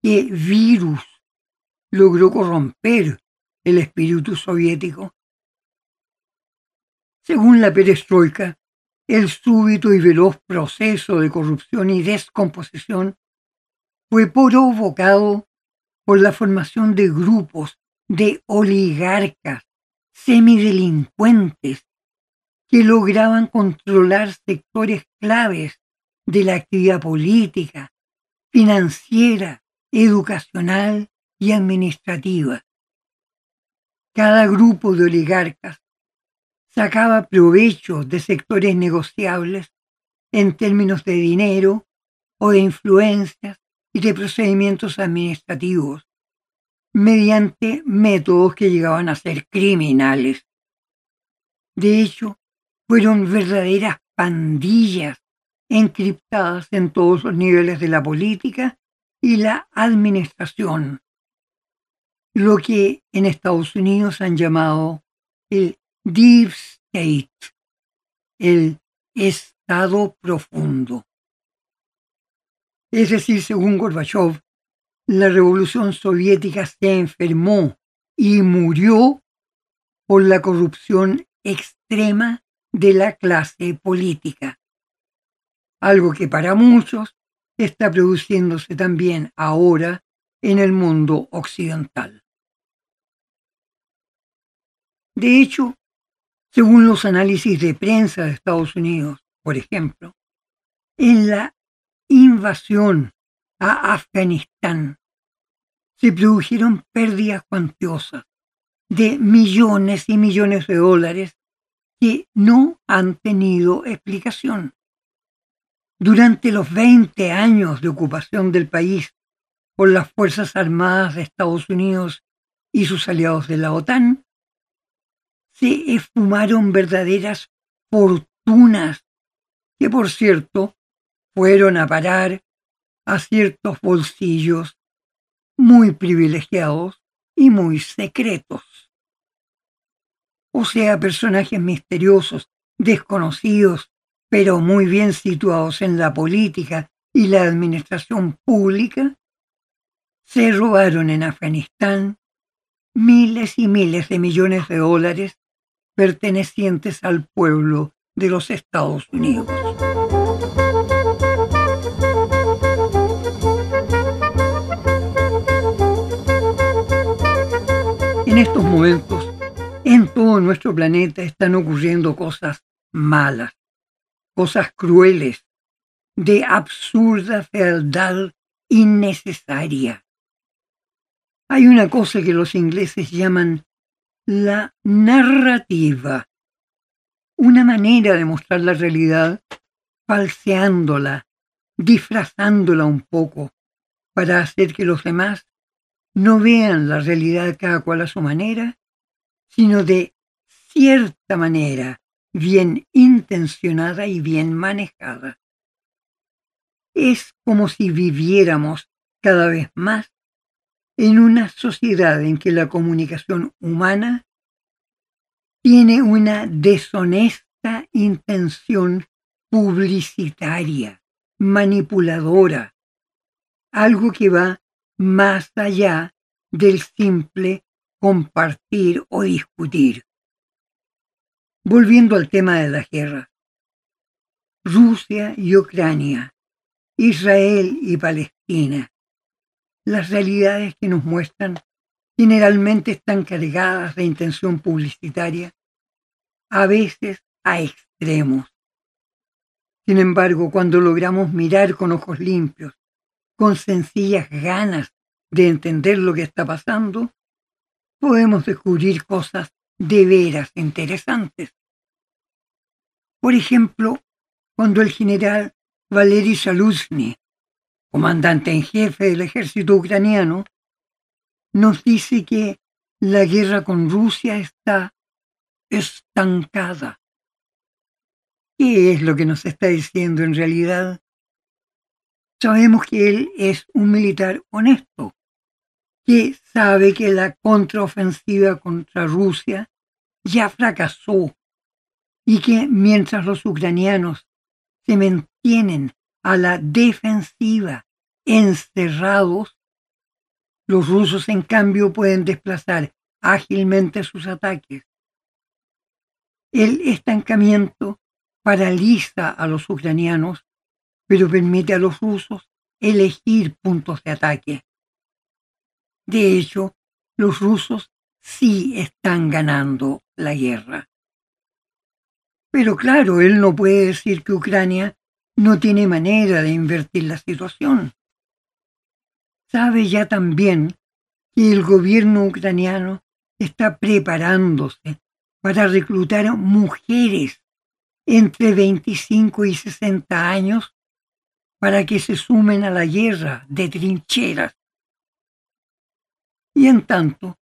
qué 0.03 0.23
virus 0.23 1.05
logró 1.93 2.31
corromper 2.31 3.21
el 3.63 3.79
espíritu 3.79 4.35
soviético. 4.35 5.15
Según 7.23 7.61
la 7.61 7.73
perestroika, 7.75 8.58
el 9.09 9.31
súbito 9.31 9.93
y 9.95 10.01
veloz 10.01 10.39
proceso 10.47 11.19
de 11.21 11.31
corrupción 11.31 11.89
y 11.91 12.03
descomposición 12.03 13.17
fue 14.11 14.31
provocado 14.31 15.49
por 16.05 16.21
la 16.21 16.33
formación 16.33 16.95
de 16.95 17.09
grupos 17.09 17.79
de 18.07 18.43
oligarcas 18.47 19.65
semidelincuentes 20.13 21.87
que 22.69 22.85
lograban 22.85 23.47
controlar 23.47 24.35
sectores 24.47 25.05
claves 25.21 25.81
de 26.27 26.45
la 26.45 26.57
actividad 26.57 27.01
política, 27.01 27.93
financiera, 28.53 29.63
educacional 29.91 31.11
y 31.39 31.53
administrativa. 31.53 32.67
Cada 34.15 34.47
grupo 34.47 34.95
de 34.95 35.05
oligarcas 35.05 35.79
sacaba 36.71 37.27
provecho 37.27 38.05
de 38.05 38.21
sectores 38.21 38.77
negociables 38.77 39.73
en 40.33 40.57
términos 40.57 41.05
de 41.05 41.13
dinero 41.13 41.87
o 42.39 42.51
de 42.51 42.59
influencias 42.59 43.59
y 43.93 44.01
de 44.01 44.15
procedimientos 44.15 44.99
administrativos 44.99 46.07
mediante 46.95 47.83
métodos 47.85 48.55
que 48.55 48.71
llegaban 48.71 49.09
a 49.09 49.15
ser 49.15 49.47
criminales. 49.49 50.47
De 51.77 52.03
hecho, 52.03 52.39
fueron 52.89 53.31
verdaderas 53.31 53.99
pandillas 54.17 55.19
encriptadas 55.71 56.69
en 56.71 56.91
todos 56.91 57.25
los 57.25 57.35
niveles 57.35 57.79
de 57.79 57.89
la 57.89 58.03
política 58.03 58.79
y 59.21 59.37
la 59.37 59.69
administración, 59.73 61.03
lo 62.35 62.57
que 62.57 63.03
en 63.13 63.27
Estados 63.27 63.77
Unidos 63.77 64.21
han 64.21 64.37
llamado 64.37 65.05
el 65.51 65.79
Deep 66.11 66.53
State, 66.53 67.29
el 68.39 68.81
Estado 69.15 70.17
profundo. 70.23 71.05
Es 72.91 73.11
decir, 73.11 73.43
según 73.43 73.77
Gorbachev, 73.77 74.41
la 75.07 75.29
revolución 75.29 75.93
soviética 75.93 76.65
se 76.65 76.99
enfermó 76.99 77.77
y 78.17 78.41
murió 78.41 79.23
por 80.07 80.23
la 80.23 80.41
corrupción 80.41 81.27
extrema 81.45 82.43
de 82.73 82.95
la 82.95 83.13
clase 83.17 83.75
política, 83.75 84.59
algo 85.79 86.15
que 86.15 86.27
para 86.27 86.55
muchos 86.55 87.19
está 87.59 87.91
produciéndose 87.91 88.75
también 88.77 89.31
ahora 89.37 90.03
en 90.43 90.59
el 90.59 90.73
mundo 90.73 91.29
occidental. 91.33 92.25
De 95.15 95.43
hecho, 95.43 95.75
según 96.51 96.87
los 96.87 97.05
análisis 97.05 97.61
de 97.61 97.75
prensa 97.75 98.25
de 98.25 98.33
Estados 98.33 98.77
Unidos, 98.77 99.21
por 99.43 99.57
ejemplo, 99.57 100.17
en 100.97 101.29
la 101.29 101.55
invasión 102.09 103.13
a 103.61 103.95
Afganistán 103.95 104.99
se 105.97 106.13
produjeron 106.13 106.85
pérdidas 106.93 107.43
cuantiosas 107.49 108.25
de 108.89 109.19
millones 109.19 110.09
y 110.09 110.17
millones 110.17 110.67
de 110.67 110.77
dólares 110.77 111.37
que 112.01 112.29
no 112.35 112.81
han 112.87 113.17
tenido 113.17 113.85
explicación. 113.85 114.75
Durante 116.01 116.53
los 116.53 116.73
20 116.73 117.33
años 117.33 117.81
de 117.81 117.89
ocupación 117.89 118.53
del 118.53 118.69
país 118.69 119.15
por 119.77 119.91
las 119.91 120.11
Fuerzas 120.13 120.55
Armadas 120.55 121.17
de 121.17 121.23
Estados 121.23 121.69
Unidos 121.69 122.25
y 122.73 122.87
sus 122.87 123.09
aliados 123.09 123.49
de 123.49 123.57
la 123.57 123.73
OTAN, 123.73 124.25
se 125.59 125.95
esfumaron 125.95 126.71
verdaderas 126.71 127.51
fortunas 127.91 129.05
que, 129.79 129.91
por 129.91 130.09
cierto, 130.09 130.77
fueron 131.35 131.77
a 131.77 131.87
parar 131.87 132.45
a 133.05 133.19
ciertos 133.19 133.81
bolsillos 133.81 134.79
muy 135.57 135.93
privilegiados 135.93 137.03
y 137.37 137.51
muy 137.51 137.81
secretos. 137.81 138.93
O 140.53 140.65
sea, 140.65 141.01
personajes 141.01 141.61
misteriosos, 141.61 142.51
desconocidos, 142.79 143.91
pero 144.31 144.61
muy 144.61 144.87
bien 144.87 145.13
situados 145.13 145.83
en 145.83 145.99
la 145.99 146.15
política 146.15 146.93
y 147.13 147.27
la 147.27 147.43
administración 147.43 148.39
pública, 148.45 149.17
se 150.25 150.53
robaron 150.53 151.11
en 151.11 151.25
Afganistán 151.25 152.19
miles 152.95 153.59
y 153.59 153.67
miles 153.67 154.09
de 154.09 154.19
millones 154.19 154.69
de 154.69 154.77
dólares 154.77 155.39
pertenecientes 155.99 157.03
al 157.03 157.27
pueblo 157.27 157.93
de 158.15 158.29
los 158.29 158.51
Estados 158.51 159.09
Unidos. 159.11 159.49
En 168.27 168.39
estos 168.39 168.63
momentos, 168.63 169.29
en 169.83 170.07
todo 170.15 170.39
nuestro 170.39 170.73
planeta 170.73 171.23
están 171.23 171.57
ocurriendo 171.57 172.15
cosas 172.15 172.65
malas, 172.93 173.59
cosas 174.37 174.71
crueles, 174.77 175.45
de 176.15 176.45
absurda 176.45 177.43
fealdad 177.43 178.31
innecesaria. 178.71 180.07
Hay 181.49 181.67
una 181.67 181.91
cosa 181.91 182.23
que 182.23 182.35
los 182.35 182.55
ingleses 182.55 183.11
llaman 183.11 183.65
la 184.29 184.77
narrativa, 184.85 186.29
una 187.39 187.65
manera 187.65 188.13
de 188.13 188.27
mostrar 188.27 188.61
la 188.61 188.75
realidad 188.75 189.43
falseándola, 190.07 191.27
disfrazándola 191.79 192.85
un 192.85 193.01
poco, 193.01 193.53
para 194.13 194.41
hacer 194.41 194.75
que 194.75 194.85
los 194.85 195.03
demás 195.03 195.47
no 196.13 196.41
vean 196.41 196.91
la 196.91 197.01
realidad 197.01 197.57
cada 197.59 197.81
cual 197.81 198.03
a 198.03 198.07
su 198.07 198.21
manera, 198.21 198.79
sino 199.47 199.83
de 199.83 200.15
cierta 200.47 201.39
manera, 201.39 202.03
bien 202.35 202.87
intencionada 202.93 204.07
y 204.07 204.21
bien 204.21 204.53
manejada. 204.53 205.41
Es 206.93 207.33
como 207.47 207.71
si 207.71 207.91
viviéramos 207.91 208.91
cada 209.23 209.49
vez 209.49 209.71
más 209.75 210.13
en 210.99 211.21
una 211.21 211.49
sociedad 211.49 212.21
en 212.23 212.39
que 212.39 212.51
la 212.51 212.69
comunicación 212.69 213.55
humana 213.61 214.27
tiene 215.63 216.03
una 216.03 216.47
deshonesta 216.49 217.87
intención 217.93 219.07
publicitaria, 219.49 221.01
manipuladora, 221.39 222.75
algo 223.71 224.11
que 224.11 224.29
va 224.29 224.61
más 224.99 225.53
allá 225.55 226.17
del 226.51 226.81
simple 226.81 227.65
compartir 228.01 229.05
o 229.09 229.23
discutir. 229.23 230.05
Volviendo 231.65 232.17
al 232.17 232.29
tema 232.29 232.59
de 232.59 232.71
la 232.71 232.83
guerra. 232.91 233.31
Rusia 234.65 235.33
y 235.37 235.57
Ucrania, 235.57 236.35
Israel 236.97 237.79
y 237.81 237.97
Palestina. 237.97 238.91
Las 239.89 240.11
realidades 240.11 240.75
que 240.79 240.87
nos 240.87 241.03
muestran 241.03 241.55
generalmente 242.15 242.91
están 242.91 243.25
cargadas 243.25 243.95
de 243.95 244.05
intención 244.05 244.59
publicitaria, 244.59 245.51
a 246.51 246.67
veces 246.67 247.25
a 247.43 247.63
extremos. 247.63 248.53
Sin 249.87 249.97
embargo, 249.97 250.51
cuando 250.51 250.79
logramos 250.79 251.33
mirar 251.33 251.75
con 251.75 251.93
ojos 251.93 252.21
limpios, 252.21 252.75
con 253.35 253.57
sencillas 253.57 254.29
ganas 254.29 254.93
de 255.31 255.49
entender 255.49 255.97
lo 255.97 256.13
que 256.13 256.25
está 256.25 256.45
pasando, 256.45 257.11
podemos 257.99 258.45
descubrir 258.45 259.07
cosas 259.07 259.49
de 259.79 260.05
veras 260.05 260.51
interesantes. 260.55 261.55
Por 263.23 263.35
ejemplo, 263.35 264.03
cuando 264.55 264.83
el 264.83 264.91
general 264.91 265.55
Valery 265.91 266.37
Saluzny, 266.37 267.17
comandante 267.91 268.51
en 268.51 268.63
jefe 268.63 269.07
del 269.11 269.23
ejército 269.23 269.75
ucraniano, 269.75 270.45
nos 271.53 271.85
dice 271.85 272.25
que 272.25 272.61
la 273.01 273.25
guerra 273.25 273.65
con 273.65 273.91
Rusia 273.91 274.37
está 274.37 274.95
estancada. 275.71 277.01
¿Qué 278.59 278.93
es 278.93 279.03
lo 279.03 279.15
que 279.15 279.25
nos 279.25 279.45
está 279.45 279.69
diciendo 279.69 280.23
en 280.23 280.35
realidad? 280.35 281.01
Sabemos 282.41 282.87
que 282.87 283.09
él 283.09 283.31
es 283.37 283.67
un 283.73 283.91
militar 283.91 284.43
honesto, 284.51 285.15
que 286.05 286.35
sabe 286.35 286.95
que 286.95 287.13
la 287.13 287.35
contraofensiva 287.35 288.59
contra 288.59 289.07
Rusia 289.07 289.71
ya 290.25 290.49
fracasó 290.49 291.35
y 292.25 292.41
que 292.41 292.67
mientras 292.69 293.25
los 293.25 293.45
ucranianos 293.47 294.27
se 294.87 294.97
mantienen 294.97 295.93
a 296.29 296.37
la 296.37 296.59
defensiva, 296.59 297.87
encerrados, 298.27 299.57
los 300.67 300.87
rusos 300.87 301.27
en 301.31 301.41
cambio 301.41 301.91
pueden 301.91 302.27
desplazar 302.27 302.95
ágilmente 303.23 304.05
sus 304.05 304.27
ataques. 304.27 304.83
El 306.53 306.83
estancamiento 306.83 308.03
paraliza 308.43 309.31
a 309.31 309.47
los 309.47 309.71
ucranianos, 309.71 310.45
pero 311.07 311.31
permite 311.31 311.73
a 311.73 311.79
los 311.79 311.99
rusos 311.99 312.51
elegir 312.79 313.57
puntos 313.63 314.03
de 314.05 314.11
ataque. 314.11 314.67
De 316.07 316.37
hecho, 316.37 316.77
los 317.17 317.41
rusos 317.41 317.91
sí 318.21 318.79
están 318.79 319.31
ganando 319.31 320.03
la 320.15 320.35
guerra. 320.35 320.91
Pero 322.51 322.77
claro, 322.77 323.23
él 323.23 323.41
no 323.41 323.57
puede 323.57 323.87
decir 323.87 324.23
que 324.23 324.35
Ucrania 324.35 324.98
no 325.39 325.59
tiene 325.59 325.87
manera 325.87 326.43
de 326.43 326.51
invertir 326.51 327.05
la 327.05 327.19
situación. 327.19 327.93
Sabe 329.47 329.89
ya 329.89 330.07
también 330.07 330.75
que 331.35 331.53
el 331.53 331.63
gobierno 331.63 332.25
ucraniano 332.25 333.03
está 333.39 333.79
preparándose 333.79 335.01
para 335.41 335.67
reclutar 335.67 336.37
mujeres 336.37 337.43
entre 338.07 338.55
25 338.55 339.45
y 339.45 339.55
60 339.55 340.31
años 340.31 340.75
para 341.59 341.87
que 341.87 341.99
se 341.99 342.17
sumen 342.17 342.65
a 342.65 342.71
la 342.71 342.85
guerra 342.85 343.47
de 343.49 343.69
trincheras 343.69 344.59
y 346.59 346.67
en 346.67 346.85
tanto, 346.85 347.39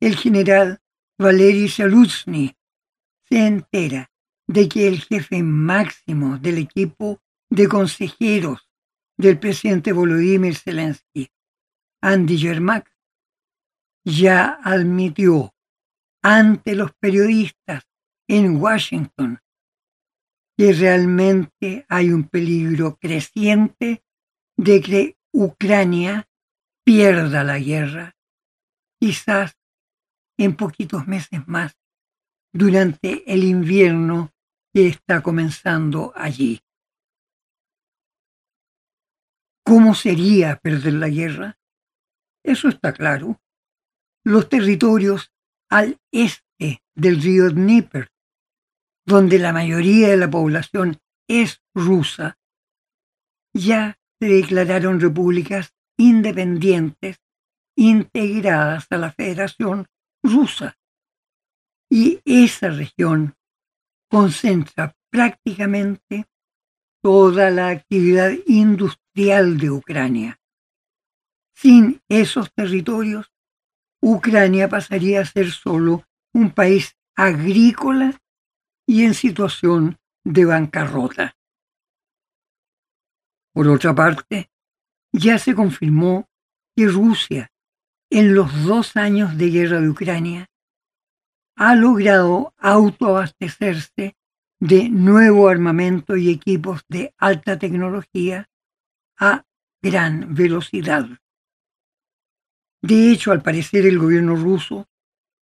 el 0.00 0.16
general 0.16 0.82
Valery 1.18 1.66
Saluzny 1.66 2.54
se 3.24 3.46
entera 3.46 4.12
de 4.46 4.68
que 4.68 4.86
el 4.86 5.00
jefe 5.00 5.42
máximo 5.42 6.36
del 6.36 6.58
equipo 6.58 7.22
de 7.50 7.68
consejeros 7.68 8.68
del 9.18 9.38
presidente 9.38 9.92
Volodymyr 9.92 10.56
Zelensky, 10.56 11.30
Andy 12.00 12.38
Yermak, 12.38 12.90
ya 14.04 14.58
admitió 14.62 15.54
ante 16.22 16.74
los 16.74 16.92
periodistas 16.94 17.84
en 18.28 18.56
Washington 18.56 19.40
que 20.56 20.72
realmente 20.72 21.86
hay 21.88 22.10
un 22.10 22.28
peligro 22.28 22.96
creciente 22.96 24.04
de 24.56 24.80
que 24.80 25.18
Ucrania 25.32 26.28
pierda 26.84 27.44
la 27.44 27.58
guerra 27.58 28.16
quizás 29.00 29.56
en 30.38 30.56
poquitos 30.56 31.06
meses 31.06 31.46
más, 31.46 31.76
durante 32.52 33.30
el 33.32 33.44
invierno 33.44 34.32
que 34.72 34.88
está 34.88 35.22
comenzando 35.22 36.12
allí. 36.14 36.62
¿Cómo 39.70 39.94
sería 39.94 40.56
perder 40.56 40.94
la 40.94 41.08
guerra? 41.08 41.56
Eso 42.44 42.66
está 42.66 42.92
claro. 42.92 43.40
Los 44.24 44.48
territorios 44.48 45.32
al 45.70 45.96
este 46.10 46.82
del 46.96 47.22
río 47.22 47.48
Dnieper, 47.50 48.10
donde 49.06 49.38
la 49.38 49.52
mayoría 49.52 50.08
de 50.08 50.16
la 50.16 50.28
población 50.28 50.98
es 51.28 51.62
rusa, 51.72 52.36
ya 53.54 53.96
se 54.20 54.26
declararon 54.26 54.98
repúblicas 54.98 55.72
independientes 55.96 57.20
integradas 57.76 58.88
a 58.90 58.96
la 58.96 59.12
Federación 59.12 59.86
Rusa. 60.20 60.76
Y 61.88 62.20
esa 62.24 62.70
región 62.70 63.36
concentra 64.10 64.96
prácticamente 65.12 66.26
toda 67.00 67.50
la 67.50 67.68
actividad 67.68 68.32
industrial 68.48 69.09
de 69.58 69.70
Ucrania. 69.70 70.40
Sin 71.54 72.02
esos 72.08 72.52
territorios, 72.52 73.32
Ucrania 74.02 74.68
pasaría 74.68 75.20
a 75.20 75.26
ser 75.26 75.50
solo 75.50 76.04
un 76.32 76.50
país 76.52 76.96
agrícola 77.14 78.18
y 78.86 79.04
en 79.04 79.14
situación 79.14 79.98
de 80.24 80.44
bancarrota. 80.46 81.36
Por 83.52 83.68
otra 83.68 83.94
parte, 83.94 84.50
ya 85.12 85.38
se 85.38 85.54
confirmó 85.54 86.28
que 86.74 86.86
Rusia 86.86 87.50
en 88.10 88.34
los 88.34 88.64
dos 88.64 88.96
años 88.96 89.38
de 89.38 89.50
guerra 89.50 89.80
de 89.80 89.88
Ucrania, 89.88 90.50
ha 91.56 91.76
logrado 91.76 92.52
autoabastecerse 92.58 94.16
de 94.58 94.88
nuevo 94.88 95.48
armamento 95.48 96.16
y 96.16 96.30
equipos 96.30 96.82
de 96.88 97.14
alta 97.18 97.58
tecnología 97.58 98.49
a 99.20 99.44
gran 99.82 100.34
velocidad. 100.34 101.06
De 102.82 103.12
hecho, 103.12 103.32
al 103.32 103.42
parecer 103.42 103.86
el 103.86 103.98
gobierno 103.98 104.34
ruso 104.34 104.88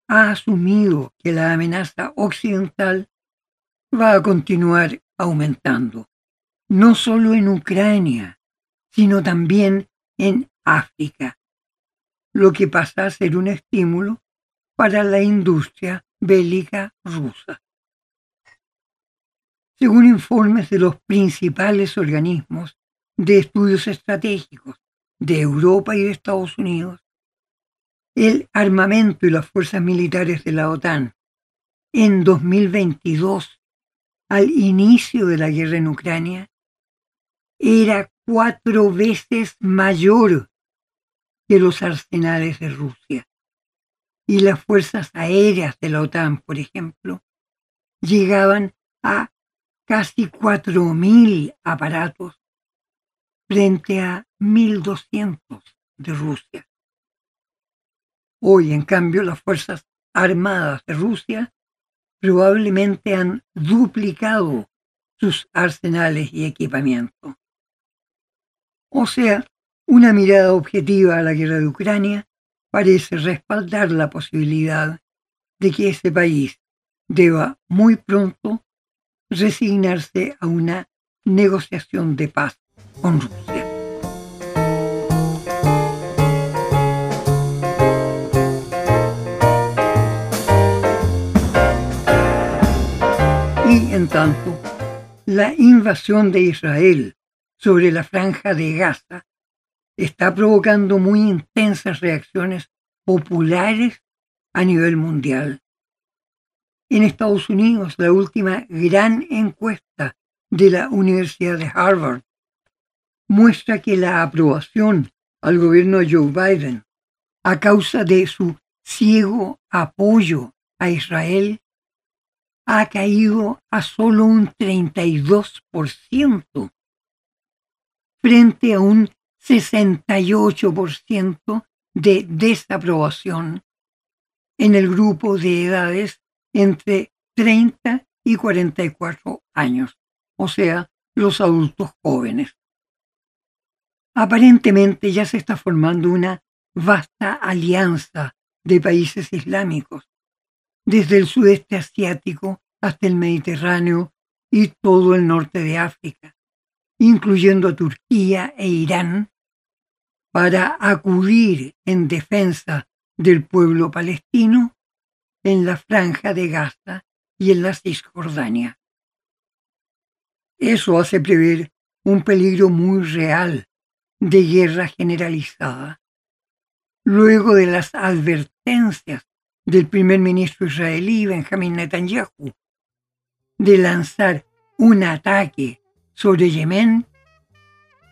ha 0.09 0.31
asumido 0.31 1.15
que 1.19 1.33
la 1.33 1.53
amenaza 1.53 2.13
occidental 2.17 3.09
va 3.95 4.15
a 4.15 4.23
continuar 4.23 5.01
aumentando, 5.17 6.09
no 6.69 6.95
solo 6.95 7.35
en 7.35 7.49
Ucrania, 7.49 8.41
sino 8.91 9.23
también 9.23 9.89
en 10.19 10.51
África, 10.65 11.39
lo 12.33 12.53
que 12.53 12.69
pasa 12.69 13.07
a 13.07 13.11
ser 13.11 13.37
un 13.37 13.49
estímulo 13.49 14.23
para 14.77 15.05
la 15.05 15.23
industria 15.23 16.05
bélica 16.21 16.95
rusa. 17.05 17.63
Según 19.77 20.07
informes 20.07 20.71
de 20.71 20.81
los 20.81 21.01
principales 21.03 21.97
organismos 21.97 22.78
de 23.19 23.39
estudios 23.39 23.89
estratégicos 23.89 24.77
de 25.19 25.41
Europa 25.41 25.97
y 25.97 26.05
de 26.05 26.13
Estados 26.13 26.57
Unidos, 26.57 27.01
el 28.15 28.49
armamento 28.53 29.27
y 29.27 29.31
las 29.31 29.49
fuerzas 29.51 29.83
militares 29.83 30.45
de 30.45 30.53
la 30.53 30.71
OTAN 30.71 31.15
en 31.93 32.23
2022, 32.23 33.61
al 34.31 34.51
inicio 34.51 35.27
de 35.27 35.37
la 35.37 35.51
guerra 35.51 35.79
en 35.79 35.89
Ucrania, 35.89 36.51
era 37.59 38.11
cuatro 38.25 38.93
veces 38.93 39.57
mayor 39.59 40.49
que 41.49 41.59
los 41.59 41.83
arsenales 41.83 42.61
de 42.61 42.69
Rusia. 42.69 43.29
Y 44.29 44.41
las 44.41 44.63
fuerzas 44.63 45.11
aéreas 45.15 45.77
de 45.81 45.89
la 45.89 46.03
OTAN, 46.03 46.43
por 46.43 46.59
ejemplo, 46.59 47.25
llegaban 48.01 48.75
a 49.03 49.33
casi 49.87 50.27
4.000 50.27 51.57
aparatos 51.65 52.39
frente 53.49 54.01
a 54.01 54.27
1.200 54.39 55.63
de 55.97 56.13
Rusia. 56.13 56.69
Hoy, 58.41 58.73
en 58.73 58.83
cambio, 58.83 59.23
las 59.23 59.41
Fuerzas 59.41 59.87
Armadas 60.15 60.83
de 60.87 60.95
Rusia 60.95 61.55
probablemente 62.21 63.15
han 63.15 63.45
duplicado 63.55 64.69
sus 65.19 65.49
arsenales 65.53 66.33
y 66.33 66.45
equipamiento. 66.45 67.39
O 68.91 69.07
sea, 69.07 69.45
una 69.87 70.13
mirada 70.13 70.53
objetiva 70.53 71.19
a 71.19 71.23
la 71.23 71.33
guerra 71.33 71.59
de 71.59 71.67
Ucrania 71.67 72.29
parece 72.71 73.17
respaldar 73.17 73.91
la 73.91 74.11
posibilidad 74.11 75.01
de 75.59 75.71
que 75.71 75.89
ese 75.89 76.13
país 76.13 76.61
deba 77.09 77.59
muy 77.69 77.97
pronto 77.97 78.65
resignarse 79.31 80.37
a 80.41 80.47
una 80.47 80.89
negociación 81.25 82.17
de 82.17 82.29
paz 82.29 82.59
con 83.01 83.21
Rusia. 83.21 83.65
Y 93.69 93.93
en 93.95 94.09
tanto, 94.09 94.59
la 95.27 95.53
invasión 95.55 96.33
de 96.33 96.41
Israel 96.41 97.17
sobre 97.59 97.93
la 97.93 98.05
franja 98.05 98.55
de 98.55 98.75
Gaza 98.77 99.27
está 99.97 100.35
provocando 100.35 100.99
muy 100.99 101.21
intensas 101.21 102.01
reacciones 102.01 102.71
populares 103.05 104.03
a 104.55 104.65
nivel 104.65 104.97
mundial. 104.97 105.61
En 106.89 107.03
Estados 107.03 107.51
Unidos, 107.51 107.95
la 107.99 108.13
última 108.13 108.65
gran 108.69 109.27
encuesta 109.31 110.17
de 110.51 110.71
la 110.71 110.89
Universidad 110.89 111.59
de 111.59 111.71
Harvard 111.75 112.23
muestra 113.29 113.81
que 113.81 113.97
la 113.97 114.23
aprobación 114.23 115.11
al 115.41 115.59
gobierno 115.59 115.99
de 115.99 116.11
Joe 116.11 116.33
Biden 116.33 116.83
a 117.45 117.61
causa 117.61 118.03
de 118.05 118.27
su 118.27 118.57
ciego 118.85 119.61
apoyo 119.71 120.57
a 120.79 120.91
Israel 120.91 121.61
ha 122.67 122.87
caído 122.87 123.61
a 123.71 123.83
solo 123.83 124.25
un 124.25 124.49
32% 124.49 126.73
frente 128.21 128.75
a 128.75 128.81
un 128.81 129.09
68% 129.41 131.65
de 131.95 132.27
desaprobación 132.29 133.63
en 134.59 134.75
el 134.75 134.91
grupo 134.91 135.39
de 135.39 135.65
edades 135.65 136.21
entre 136.53 137.15
30 137.35 138.07
y 138.25 138.37
44 138.37 139.43
años, 139.55 139.97
o 140.37 140.49
sea, 140.49 140.91
los 141.15 141.41
adultos 141.41 141.93
jóvenes. 142.03 142.58
Aparentemente 144.21 145.13
ya 145.13 145.25
se 145.25 145.37
está 145.37 145.57
formando 145.57 146.11
una 146.11 146.43
vasta 146.75 147.35
alianza 147.35 148.35
de 148.65 148.81
países 148.81 149.33
islámicos, 149.33 150.11
desde 150.85 151.19
el 151.19 151.29
sudeste 151.29 151.77
asiático 151.77 152.61
hasta 152.83 153.07
el 153.07 153.15
Mediterráneo 153.15 154.13
y 154.51 154.73
todo 154.83 155.15
el 155.15 155.25
norte 155.29 155.61
de 155.61 155.79
África, 155.79 156.37
incluyendo 156.99 157.69
a 157.69 157.77
Turquía 157.77 158.53
e 158.59 158.67
Irán, 158.67 159.31
para 160.33 160.77
acudir 160.81 161.77
en 161.87 162.09
defensa 162.09 162.89
del 163.17 163.47
pueblo 163.47 163.93
palestino 163.93 164.77
en 165.45 165.65
la 165.65 165.77
franja 165.77 166.35
de 166.35 166.49
Gaza 166.49 167.07
y 167.39 167.53
en 167.53 167.63
la 167.63 167.73
Cisjordania. 167.73 168.81
Eso 170.59 170.99
hace 170.99 171.21
prever 171.21 171.71
un 172.05 172.25
peligro 172.25 172.69
muy 172.69 173.05
real 173.05 173.68
de 174.21 174.43
guerra 174.43 174.89
generalizada. 174.89 176.01
Luego 177.05 177.55
de 177.55 177.67
las 177.67 177.95
advertencias 177.95 179.27
del 179.65 179.87
primer 179.87 180.19
ministro 180.19 180.67
israelí 180.67 181.27
Benjamin 181.27 181.75
Netanyahu 181.75 182.53
de 183.59 183.77
lanzar 183.79 184.47
un 184.79 185.03
ataque 185.03 185.81
sobre 186.15 186.51
Yemen 186.51 187.07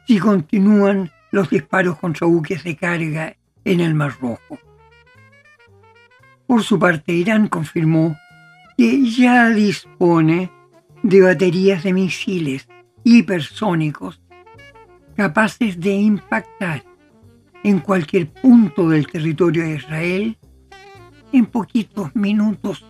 si 0.07 0.19
continúan 0.19 1.13
los 1.31 1.51
disparos 1.51 1.99
contra 1.99 2.27
buques 2.27 2.65
de 2.65 2.77
carga 2.77 3.37
en 3.65 3.81
el 3.81 3.95
Mar 3.95 4.17
Rojo. 4.21 4.59
Por 6.47 6.63
su 6.63 6.79
parte, 6.79 7.13
Irán 7.13 7.49
confirmó 7.49 8.17
que 8.77 9.11
ya 9.11 9.49
dispone 9.51 10.53
de 11.03 11.21
baterías 11.23 11.83
de 11.83 11.93
misiles 11.93 12.69
hipersónicos 13.03 14.21
capaces 15.17 15.81
de 15.81 15.93
impactar 15.95 16.85
en 17.65 17.81
cualquier 17.81 18.31
punto 18.31 18.91
del 18.91 19.07
territorio 19.07 19.65
de 19.65 19.77
Israel 19.77 20.39
en 21.33 21.47
poquitos 21.47 22.15
minutos. 22.15 22.85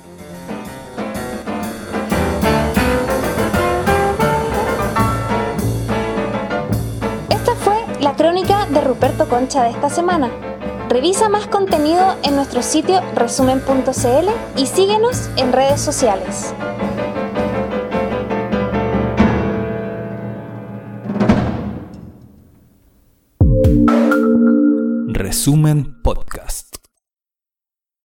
Esta 7.30 7.56
fue 7.56 7.76
la 8.00 8.16
crónica 8.16 8.66
de 8.68 8.82
Ruperto 8.82 9.28
Concha 9.28 9.64
de 9.64 9.72
esta 9.72 9.90
semana. 9.90 10.53
Revisa 10.94 11.28
más 11.28 11.48
contenido 11.48 12.16
en 12.22 12.36
nuestro 12.36 12.62
sitio 12.62 13.02
resumen.cl 13.16 14.30
y 14.58 14.68
síguenos 14.68 15.28
en 15.38 15.52
redes 15.52 15.82
sociales. 15.82 16.54
Resumen 25.08 26.00
Podcast. 26.04 26.73